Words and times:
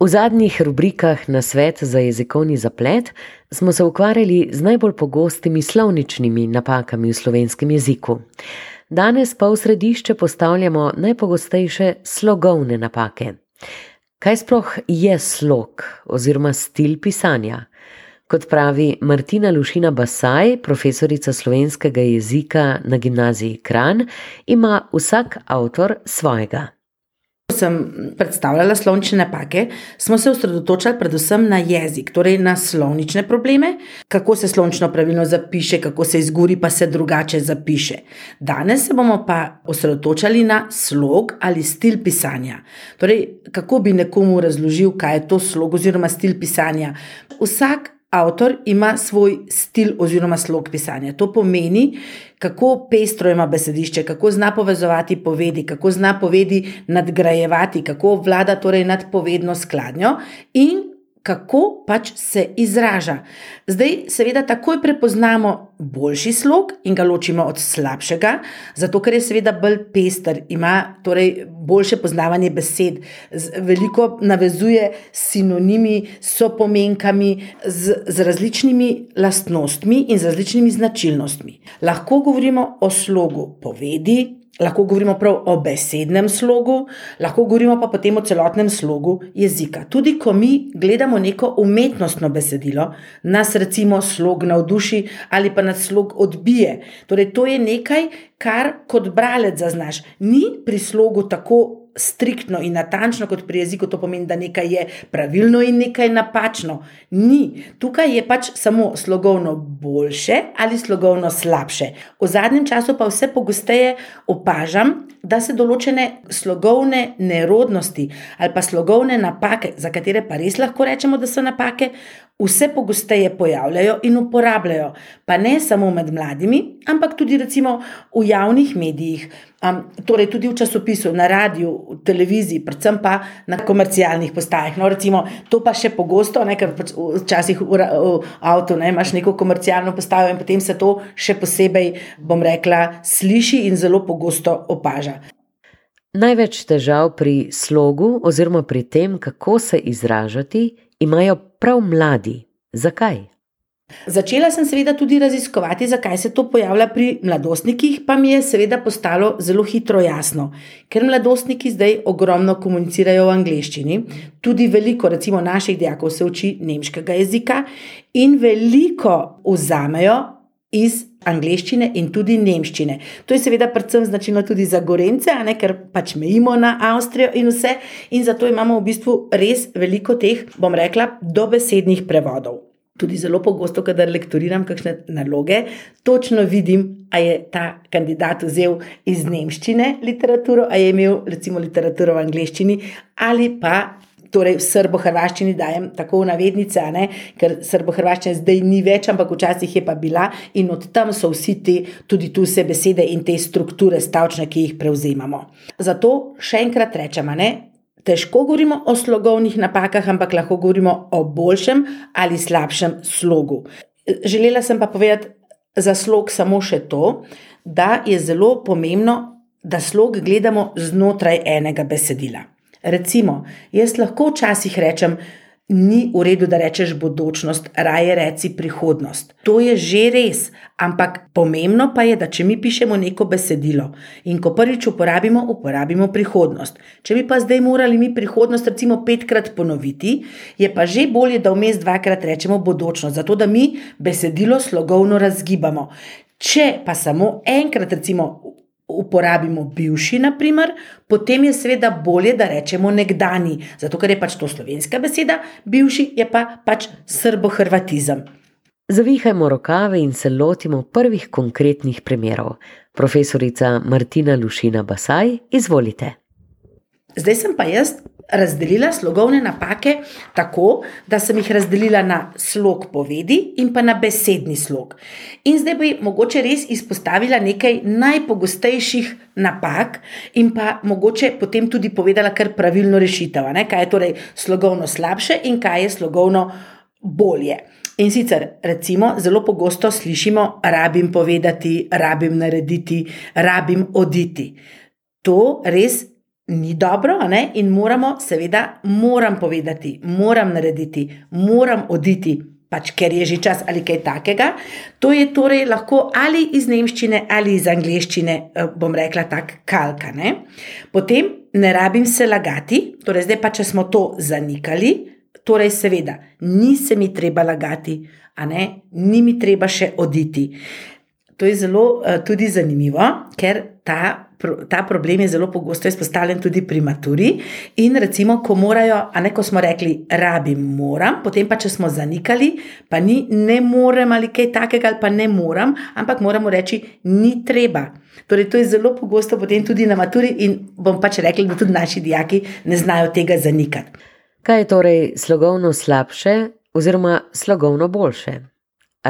V 0.00 0.08
zadnjih 0.08 0.60
rubrikah 0.60 1.28
na 1.28 1.42
svet 1.42 1.78
za 1.80 1.98
jezikovni 1.98 2.56
zaplet 2.56 3.14
smo 3.50 3.72
se 3.72 3.84
ukvarjali 3.84 4.48
z 4.52 4.62
najbolj 4.62 4.92
pogostimi 4.92 5.62
slovničnimi 5.62 6.46
napakami 6.46 7.08
v 7.08 7.14
slovenskem 7.14 7.70
jeziku. 7.70 8.18
Danes 8.90 9.34
pa 9.34 9.48
v 9.48 9.56
središče 9.56 10.14
postavljamo 10.14 10.92
najpogostejše 10.96 11.94
slogovne 12.04 12.78
napake. 12.78 13.32
Kaj 14.18 14.36
sploh 14.36 14.78
je 14.88 15.18
slog 15.18 15.82
oziroma 16.06 16.52
stil 16.52 17.00
pisanja? 17.00 17.64
Kot 18.28 18.48
pravi 18.50 18.98
Martina 19.00 19.50
Lušina 19.50 19.90
Basaj, 19.90 20.58
profesorica 20.62 21.32
slovenskega 21.32 22.00
jezika 22.00 22.78
na 22.84 22.98
gimnaziji 22.98 23.56
Kran, 23.62 24.08
ima 24.46 24.88
vsak 24.92 25.38
avtor 25.46 25.94
svojega. 26.04 26.75
Sem 27.56 27.76
predstavljala 28.18 28.74
slovnične 28.74 29.18
napake, 29.18 29.66
smo 29.98 30.18
se 30.18 30.30
osredotočali 30.30 30.98
predvsem 30.98 31.48
na 31.48 31.58
jezik, 31.58 32.10
torej 32.12 32.38
na 32.38 32.56
slovnične 32.56 33.22
probleme, 33.28 33.78
kako 34.08 34.36
se 34.36 34.48
slovnično 34.48 34.92
pravilno 34.92 35.24
zapiše, 35.24 35.80
kako 35.80 36.04
se 36.04 36.18
izguri, 36.18 36.56
pa 36.60 36.70
se 36.70 36.86
drugače 36.86 37.40
zapiše. 37.40 37.94
Danes 38.40 38.86
se 38.86 38.94
bomo 38.94 39.24
pa 39.26 39.60
osredotočali 39.64 40.44
na 40.44 40.66
slog 40.70 41.32
ali 41.40 41.62
stil 41.62 42.02
pisanja. 42.04 42.58
Torej, 42.98 43.26
kako 43.52 43.78
bi 43.78 43.92
nekomu 43.92 44.40
razložil, 44.40 44.92
kaj 44.98 45.16
je 45.16 45.28
to 45.28 45.38
slog 45.38 45.74
oziroma 45.74 46.08
stil 46.08 46.40
pisanja. 46.40 46.94
Vsak 47.40 47.95
avtor 48.10 48.56
ima 48.64 48.96
svoj 48.96 49.38
stil 49.50 49.94
oziroma 49.98 50.36
slog 50.36 50.68
pisanja. 50.72 51.12
To 51.12 51.32
pomeni, 51.32 51.98
kako 52.38 52.88
pestro 52.90 53.30
ima 53.30 53.46
besedišče, 53.46 54.02
kako 54.02 54.30
zna 54.30 54.54
povezovati 54.54 55.24
povedi, 55.24 55.66
kako 55.66 55.90
zna 55.90 56.18
povedi 56.20 56.72
nadgrajevati, 56.86 57.84
kako 57.84 58.14
vlada 58.14 58.56
torej 58.56 58.84
nad 58.84 59.04
povedno 59.12 59.54
skladnjo 59.54 60.16
in 60.54 60.95
kako 61.26 61.84
pač 61.86 62.12
se 62.14 62.44
izraža. 62.56 63.18
Zdaj, 63.66 63.96
seveda, 64.14 64.44
takoj 64.46 64.78
prepoznamo 64.82 65.72
boljši 65.78 66.32
slog 66.32 66.70
in 66.86 66.94
ga 66.94 67.04
ločimo 67.04 67.44
od 67.50 67.58
slabšega, 67.58 68.36
zato 68.78 69.00
ker 69.02 69.16
je 69.18 69.24
seveda 69.26 69.52
bolj 69.52 69.80
pester, 69.92 70.44
ima 70.48 70.94
torej 71.04 71.46
boljše 71.50 71.98
poznavanje 72.02 72.50
besed, 72.54 73.02
veliko 73.58 74.08
navezuje 74.22 74.92
s 75.12 75.32
sinonimi, 75.32 75.96
so 76.20 76.52
pomenkami, 76.58 77.32
z, 77.66 77.98
z 78.06 78.26
različnimi 78.30 78.90
lastnostmi 79.16 80.04
in 80.08 80.22
z 80.22 80.30
različnimi 80.30 80.70
značilnostmi. 80.70 81.58
Lahko 81.82 82.22
govorimo 82.28 82.76
o 82.80 82.90
slogu 82.90 83.48
povedi, 83.62 84.45
Lahko 84.60 84.84
govorimo 84.84 85.18
prav 85.18 85.42
o 85.46 85.56
besednem 85.60 86.28
slogu, 86.28 86.86
lahko 87.20 87.44
govorimo 87.44 87.76
pa 87.80 87.90
potem 87.92 88.16
o 88.16 88.24
celotnem 88.24 88.70
slogu 88.70 89.18
jezika. 89.34 89.84
Tudi 89.90 90.18
ko 90.18 90.32
mi 90.32 90.70
gledamo 90.74 91.18
neko 91.18 91.54
umetnostno 91.58 92.28
besedilo, 92.28 92.94
nas 93.22 93.54
recimo 93.54 94.00
slog 94.02 94.44
navduši 94.44 95.02
ali 95.30 95.54
pa 95.54 95.62
nas 95.62 95.84
slog 95.86 96.14
odbije. 96.16 96.82
Torej, 97.06 97.32
to 97.32 97.46
je 97.46 97.58
nekaj, 97.58 98.08
kar 98.38 98.72
kot 98.88 99.08
bralec 99.08 99.58
zaznaš. 99.58 100.02
Ni 100.18 100.44
pri 100.64 100.78
slogu 100.78 101.28
tako 101.28 101.85
striktno 101.96 102.60
in 102.62 102.72
natančno 102.72 103.26
kot 103.26 103.46
pri 103.46 103.58
jeziku, 103.58 103.86
to 103.86 104.00
pomeni, 104.00 104.26
da 104.26 104.36
nekaj 104.36 104.72
je 104.74 104.86
pravilno 105.10 105.62
in 105.62 105.78
nekaj 105.78 106.08
napačno. 106.08 106.82
Ni. 107.10 107.64
Tukaj 107.78 108.16
je 108.16 108.26
pač 108.28 108.50
samo 108.54 108.92
slogovno 108.96 109.56
boljše 109.56 110.42
ali 110.58 110.78
slogovno 110.78 111.30
slabše. 111.30 111.90
V 112.20 112.26
zadnjem 112.26 112.66
času 112.66 112.96
pa 112.98 113.08
vse 113.08 113.28
pogosteje 113.34 113.96
opažam, 114.26 115.06
da 115.26 115.40
se 115.42 115.56
določene 115.58 116.06
slogovne 116.30 117.16
nerodnosti 117.18 118.06
ali 118.38 118.54
pa 118.54 118.62
slogovne 118.62 119.18
napake, 119.18 119.72
za 119.76 119.90
katere 119.90 120.22
pa 120.28 120.38
res 120.38 120.58
lahko 120.58 120.86
rečemo, 120.86 121.18
da 121.18 121.26
so 121.26 121.42
napake, 121.42 121.90
vse 122.38 122.68
pogosteje 122.74 123.36
pojavljajo 123.38 123.98
in 124.02 124.16
uporabljajo. 124.16 124.92
Pa 125.24 125.36
ne 125.36 125.60
samo 125.60 125.90
med 125.90 126.12
mladimi, 126.12 126.78
ampak 126.86 127.16
tudi 127.16 127.36
recimo 127.36 127.80
v 128.14 128.26
javnih 128.28 128.76
medijih. 128.76 129.28
Um, 129.64 129.78
torej, 130.04 130.28
tudi 130.30 130.48
v 130.48 130.54
časopisu, 130.54 131.14
na 131.16 131.26
radiju, 131.26 131.70
v 131.90 131.96
televiziji, 132.04 132.60
predvsem 132.64 132.98
pa 133.02 133.20
na 133.46 133.56
komercialnih 133.56 134.32
postajah. 134.32 134.76
No, 134.76 134.88
recimo, 134.88 135.24
to 135.48 135.62
pa 135.64 135.72
še 135.72 135.90
pogosto, 135.96 136.44
ne, 136.44 136.58
ker 136.60 136.74
pač 136.76 136.92
včasih 136.92 137.62
v, 137.64 137.80
v 137.80 138.34
avtu 138.40 138.76
ne, 138.76 138.92
imaš 138.92 139.14
neko 139.16 139.32
komercialno 139.32 139.96
postajo 139.96 140.28
in 140.30 140.36
potem 140.38 140.60
se 140.60 140.76
to 140.76 140.98
še 141.16 141.38
posebej, 141.40 141.96
bom 142.20 142.44
rekla, 142.44 143.00
sliši 143.02 143.64
in 143.70 143.80
zelo 143.80 144.04
pogosto 144.04 144.52
opaža. 144.68 145.16
Največ 146.16 146.62
težav 146.64 147.10
pri 147.12 147.52
slogu, 147.52 148.16
oziroma 148.24 148.62
pri 148.64 148.86
tem, 148.88 149.18
kako 149.20 149.58
se 149.60 149.78
izražati, 149.78 150.70
imajo 151.00 151.36
prav 151.60 151.80
mladi. 151.84 152.38
Zakaj? 152.72 153.18
Začela 154.06 154.48
sem 154.50 154.64
seveda 154.66 154.96
tudi 154.96 155.18
raziskovati, 155.18 155.86
zakaj 155.86 156.16
se 156.18 156.30
to 156.34 156.46
pojavlja 156.50 156.86
pri 156.94 157.18
mladostnikih, 157.22 158.00
pa 158.06 158.16
mi 158.16 158.32
je 158.32 158.40
seveda 158.42 158.78
postalo 158.82 159.36
zelo 159.40 159.62
hitro 159.62 160.00
jasno. 160.00 160.48
Ker 160.88 161.04
mladostniki 161.04 161.70
zdaj 161.70 161.98
ogromno 162.06 162.56
komunicirajo 162.60 163.28
v 163.28 163.34
angleščini, 163.36 163.98
tudi 164.40 164.66
veliko, 164.72 165.12
recimo, 165.12 165.40
naših 165.40 165.78
dijakov 165.78 166.10
se 166.10 166.24
uči 166.24 166.56
nemškega 166.60 167.14
jezika 167.20 167.60
in 168.14 168.38
veliko 168.40 169.42
vzamejo 169.44 170.16
iz 170.76 171.02
angleščine 171.26 171.90
in 171.98 172.12
tudi 172.14 172.36
nemščine. 172.38 172.98
To 173.26 173.34
je 173.34 173.42
seveda 173.42 173.70
predvsem 173.72 174.06
značilno 174.06 174.44
tudi 174.46 174.68
za 174.68 174.82
Gorence, 174.86 175.32
ne, 175.48 175.56
ker 175.58 175.74
pač 175.92 176.14
mejimo 176.20 176.54
na 176.60 176.76
Avstrijo 176.92 177.32
in 177.34 177.50
vse, 177.50 177.76
in 178.14 178.24
zato 178.28 178.48
imamo 178.50 178.78
v 178.78 178.86
bistvu 178.92 179.18
res 179.34 179.68
veliko 179.74 180.18
teh, 180.20 180.46
bom 180.60 180.76
rekla, 180.76 181.16
dobesednih 181.22 182.06
prevodov 182.06 182.62
tudi 182.96 183.16
zelo 183.16 183.42
pogosto, 183.44 183.82
kadar 183.84 184.08
lektoriram 184.08 184.64
kakšne 184.64 184.94
naloge, 185.12 185.66
točno 186.02 186.46
vidim, 186.48 186.86
a 187.12 187.20
je 187.20 187.36
ta 187.52 187.66
kandidat 187.92 188.42
vzel 188.46 188.78
iz 189.04 189.24
nemščine 189.28 189.98
literaturo, 190.02 190.66
a 190.70 190.80
je 190.80 190.90
imel 190.94 191.20
recimo 191.28 191.60
literaturo 191.62 192.16
v 192.16 192.24
angleščini 192.26 192.80
ali 193.28 193.52
pa. 193.60 193.76
Torej, 194.32 194.56
v 194.58 194.64
srbo-hrvaščini 194.64 195.54
dajem 195.56 195.84
tako 195.96 196.24
navednice, 196.26 196.82
ne? 196.92 197.04
ker 197.38 197.60
srbo-hrvaščina 197.64 198.40
zdaj 198.40 198.58
ni 198.66 198.80
več, 198.84 199.06
ampak 199.12 199.30
včasih 199.32 199.76
je 199.78 199.82
pa 199.86 199.94
bila 199.94 200.26
in 200.58 200.72
od 200.74 200.88
tam 200.92 201.12
so 201.14 201.30
vsi 201.30 201.54
ti, 201.62 201.76
tudi 202.10 202.32
tu 202.34 202.42
vse 202.44 202.66
besede 202.66 203.06
in 203.06 203.22
te 203.24 203.36
strukture 203.38 204.00
stavčne, 204.02 204.48
ki 204.50 204.64
jih 204.64 204.74
prevzemamo. 204.80 205.40
Zato 205.78 206.12
še 206.42 206.64
enkrat 206.66 206.98
rečemo, 206.98 207.36
težko 208.06 208.44
govorimo 208.44 208.82
o 208.86 208.94
slogovnih 208.96 209.58
napakah, 209.58 210.08
ampak 210.08 210.32
lahko 210.32 210.58
govorimo 210.62 211.08
o 211.12 211.24
boljšem 211.24 211.86
ali 212.14 212.38
slabšem 212.38 213.00
slogu. 213.02 213.64
Želela 214.24 214.62
sem 214.62 214.78
pa 214.78 214.86
povedati 214.86 215.28
za 215.76 215.94
slog 215.94 216.30
samo 216.30 216.60
še 216.62 216.84
to, 216.88 217.24
da 217.64 218.02
je 218.06 218.18
zelo 218.18 218.62
pomembno, 218.64 219.16
da 219.62 219.80
slog 219.80 220.20
gledamo 220.22 220.72
znotraj 220.76 221.42
enega 221.44 221.84
besedila. 221.84 222.46
Recimo, 222.86 223.42
jaz 223.74 223.96
lahko 223.98 224.30
včasih 224.30 224.78
rečem, 224.78 225.16
ni 225.68 226.12
v 226.14 226.22
redu, 226.22 226.46
da 226.46 226.60
rečeš 226.62 226.92
bodočnost, 226.94 227.70
raje 227.74 228.14
reci 228.14 228.52
prihodnost. 228.56 229.34
To 229.42 229.58
je 229.58 229.74
že 229.76 230.10
res, 230.14 230.38
ampak 230.78 231.34
pomembno 231.34 231.90
pa 231.94 232.06
je, 232.06 232.14
da 232.14 232.30
če 232.30 232.46
mi 232.46 232.54
pišemo 232.54 232.94
neko 232.94 233.26
besedilo 233.26 233.90
in 234.30 234.38
ko 234.38 234.54
prvič 234.54 234.86
uporabimo, 234.86 235.42
uporabimo 235.50 236.06
prihodnost. 236.14 236.78
Če 237.02 237.18
bi 237.18 237.26
pa 237.26 237.40
zdaj 237.42 237.60
morali 237.66 237.98
mi 237.98 238.12
prihodnost 238.14 238.70
recimo 238.70 239.02
petkrat 239.02 239.56
ponoviti, 239.58 240.22
je 240.58 240.70
pa 240.70 240.86
že 240.86 241.08
bolje, 241.10 241.42
da 241.42 241.50
vmes 241.50 241.82
dvakrat 241.82 242.22
rečemo 242.22 242.62
bodočnost, 242.62 243.16
zato 243.18 243.34
da 243.34 243.50
mi 243.50 243.80
besedilo 243.98 244.60
slogovno 244.62 245.18
razgibamo. 245.18 245.90
Če 246.38 246.84
pa 246.86 246.94
samo 246.94 247.40
enkrat, 247.42 247.90
recimo, 247.90 248.55
uporabimo 248.88 249.64
bivši, 249.64 250.18
naprimer, 250.18 250.72
potem 251.08 251.44
je 251.44 251.52
seveda 251.52 251.90
bolje, 251.90 252.32
da 252.38 252.48
rečemo 252.48 252.90
nekdani, 252.90 253.58
zato 253.78 253.98
ker 253.98 254.10
je 254.10 254.20
pač 254.20 254.36
to 254.38 254.48
slovenska 254.48 254.98
beseda, 255.02 255.40
bivši 255.64 256.10
je 256.16 256.26
pa 256.30 256.44
pač 256.64 256.88
srbo-hrvatizem. 257.06 258.24
Zavihajmo 258.88 259.48
rokave 259.48 259.98
in 259.98 260.12
se 260.12 260.30
lotimo 260.30 260.82
prvih 260.82 261.28
konkretnih 261.30 262.00
primerov. 262.00 262.56
Profesorica 262.94 263.80
Martina 263.84 264.36
Lušina 264.36 264.82
Basaj, 264.82 265.38
izvolite. 265.50 266.12
Zdaj 267.16 267.34
sem 267.34 267.56
pa 267.56 267.64
jaz 267.64 267.96
razdelila 268.32 268.92
slogovne 268.92 269.40
napake 269.42 269.96
tako, 270.34 270.82
da 271.06 271.18
sem 271.18 271.38
jih 271.38 271.50
razdelila 271.50 272.02
na 272.02 272.32
slog 272.36 272.86
povedi 272.92 273.38
in 273.56 273.72
pa 273.74 273.82
na 273.82 273.94
besedni 273.94 274.56
slog. 274.56 274.96
In 275.44 275.58
zdaj 275.58 275.74
bi 275.74 275.92
mogoče 276.00 276.42
res 276.42 276.66
izpostavila 276.68 277.38
nekaj 277.40 277.80
najpogostejših 277.84 279.14
napak 279.36 280.00
in 280.34 280.50
pa 280.54 280.80
mogoče 280.82 281.36
potem 281.40 281.70
tudi 281.70 281.90
povedala 281.94 282.34
kar 282.34 282.54
pravilno 282.56 282.98
rešitev, 282.98 283.52
ne? 283.54 283.68
kaj 283.68 283.82
je 283.82 283.90
torej 283.90 284.14
slogovno 284.34 284.86
slabše 284.86 285.40
in 285.44 285.60
kaj 285.60 285.82
je 285.82 285.90
slogovno 285.90 286.50
bolje. 287.00 287.56
In 287.98 288.10
sicer, 288.10 288.58
recimo, 288.62 289.14
zelo 289.18 289.44
pogosto 289.44 289.90
slišimo: 289.90 290.60
rabim 290.62 291.12
povedati, 291.12 291.88
rabim 291.90 292.38
narediti, 292.38 293.06
rabim 293.34 293.86
oditi. 293.94 294.54
To 295.22 295.62
res 295.64 296.15
ni 296.46 296.74
dobro, 296.74 297.18
in 297.54 297.68
moramo, 297.68 298.16
seveda, 298.20 298.80
moram 298.82 299.38
povedati, 299.38 300.00
moram 300.02 300.52
narediti, 300.52 301.08
moram 301.30 301.86
oditi, 301.88 302.42
pač 302.68 302.92
ker 302.98 303.12
je 303.12 303.24
že 303.26 303.38
čas 303.42 303.62
ali 303.68 303.82
kaj 303.84 304.02
takega. 304.02 304.52
To 304.98 305.12
je 305.12 305.32
torej 305.34 305.66
lahko 305.66 306.10
ali 306.14 306.50
iz 306.58 306.68
nemščine 306.68 307.26
ali 307.30 307.54
iz 307.54 307.66
angleščine, 307.66 308.34
eh, 308.54 308.68
bom 308.76 308.94
rekla 308.94 309.26
tako, 309.30 309.62
kalka. 309.64 310.12
Ne? 310.12 310.46
Potem 310.92 311.30
ne 311.54 311.72
rabim 311.72 312.06
se 312.06 312.26
lagati, 312.26 312.96
torej 313.04 313.26
zdaj 313.26 313.40
pa 313.40 313.50
če 313.50 313.64
smo 313.64 313.84
to 313.84 314.16
zanikali. 314.18 315.12
Torej, 315.46 315.70
seveda, 315.70 316.16
ni 316.40 316.74
se 316.74 316.96
mi 316.96 317.12
treba 317.14 317.44
lagati, 317.46 318.00
ni 318.90 319.22
mi 319.22 319.38
treba 319.38 319.68
še 319.68 319.92
oditi. 319.96 320.50
To 321.36 321.46
je 321.46 321.54
zelo 321.54 322.00
uh, 322.00 322.16
tudi 322.26 322.48
zanimivo, 322.50 323.30
ker 323.38 323.62
ta, 323.86 324.28
ta 324.68 324.82
problem 324.82 325.20
je 325.20 325.28
zelo 325.28 325.46
pogosto 325.50 325.88
izpostavljen 325.88 326.40
tudi 326.42 326.62
pri 326.66 326.80
maturi. 326.80 327.28
In 327.76 327.96
recimo, 327.96 328.40
ko 328.42 328.54
morajo, 328.54 328.96
a 329.12 329.20
ne 329.20 329.30
ko 329.34 329.42
smo 329.42 329.60
rekli, 329.62 329.92
rabim, 330.10 330.64
moram, 330.76 331.20
potem 331.22 331.46
pa 331.46 331.54
če 331.56 331.70
smo 331.70 331.88
zanikali, 331.88 332.50
pa 332.90 332.98
ni 333.00 333.20
ne 333.30 333.60
morem 333.62 334.12
ali 334.12 334.32
kaj 334.34 334.50
takega, 334.56 334.90
ali 334.90 335.00
pa 335.00 335.10
ne 335.10 335.28
moram, 335.30 335.76
ampak 335.94 336.20
moramo 336.20 336.50
reči, 336.50 336.80
ni 337.04 337.44
treba. 337.46 337.86
Torej, 338.26 338.48
to 338.50 338.58
je 338.58 338.66
zelo 338.74 338.94
pogosto 338.98 339.38
potem 339.38 339.62
tudi 339.64 339.86
na 339.86 339.94
maturi, 339.94 340.34
in 340.42 340.58
bom 340.74 340.98
pač 341.00 341.20
rekla, 341.22 341.46
da 341.52 341.60
tudi 341.62 341.78
naši 341.78 342.02
dijaki 342.02 342.42
ne 342.64 342.76
znajo 342.76 343.14
tega 343.14 343.38
zanikati. 343.38 344.04
Kaj 344.42 344.60
je 344.60 344.68
torej 344.70 345.00
slogovno 345.16 345.72
slabše, 345.72 346.36
oziroma 346.74 347.20
slogovno 347.32 347.88
boljše? 347.88 348.55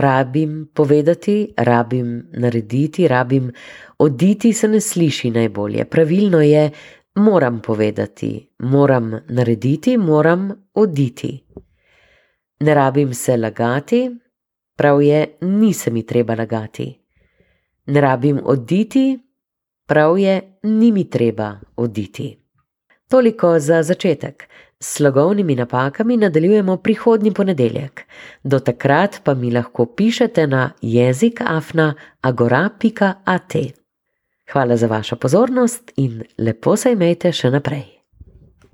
Rabim 0.00 0.68
povedati, 0.74 1.54
rabim 1.56 2.28
narediti, 2.32 3.08
rabim 3.08 3.52
oditi, 3.98 4.52
se 4.52 4.68
ne 4.68 4.80
sliši 4.80 5.30
najbolje. 5.30 5.84
Pravilno 5.84 6.40
je, 6.40 6.70
moram 7.14 7.60
povedati, 7.60 8.48
moram 8.58 9.12
narediti, 9.28 9.96
moram 9.96 10.50
oditi. 10.74 11.44
Ne 12.60 12.74
rabim 12.74 13.14
se 13.14 13.36
lagati, 13.36 14.10
prav 14.76 15.02
je, 15.02 15.36
ni 15.40 15.72
se 15.72 15.90
mi 15.90 16.06
treba 16.06 16.34
lagati. 16.34 17.00
Ne 17.86 18.00
rabim 18.00 18.40
oditi, 18.44 19.18
prav 19.86 20.18
je, 20.18 20.58
ni 20.62 20.92
mi 20.92 21.10
treba 21.10 21.60
oditi. 21.76 22.38
Toliko 23.08 23.58
za 23.58 23.82
začetek. 23.82 24.48
S 24.80 24.96
slogovnimi 24.96 25.54
napakami 25.54 26.16
nadaljujemo 26.16 26.76
prihodnji 26.76 27.32
ponedeljek. 27.32 28.02
Do 28.42 28.60
takrat 28.60 29.20
pa 29.24 29.34
mi 29.34 29.50
lahko 29.50 29.86
pišete 29.86 30.46
na 30.46 30.70
jezikafna.agora.at. 30.82 33.56
Hvala 34.52 34.76
za 34.76 34.86
vašo 34.86 35.16
pozornost 35.16 35.92
in 35.96 36.24
lepo 36.38 36.76
se 36.76 36.92
imejte 36.92 37.32
še 37.32 37.50
naprej. 37.50 37.95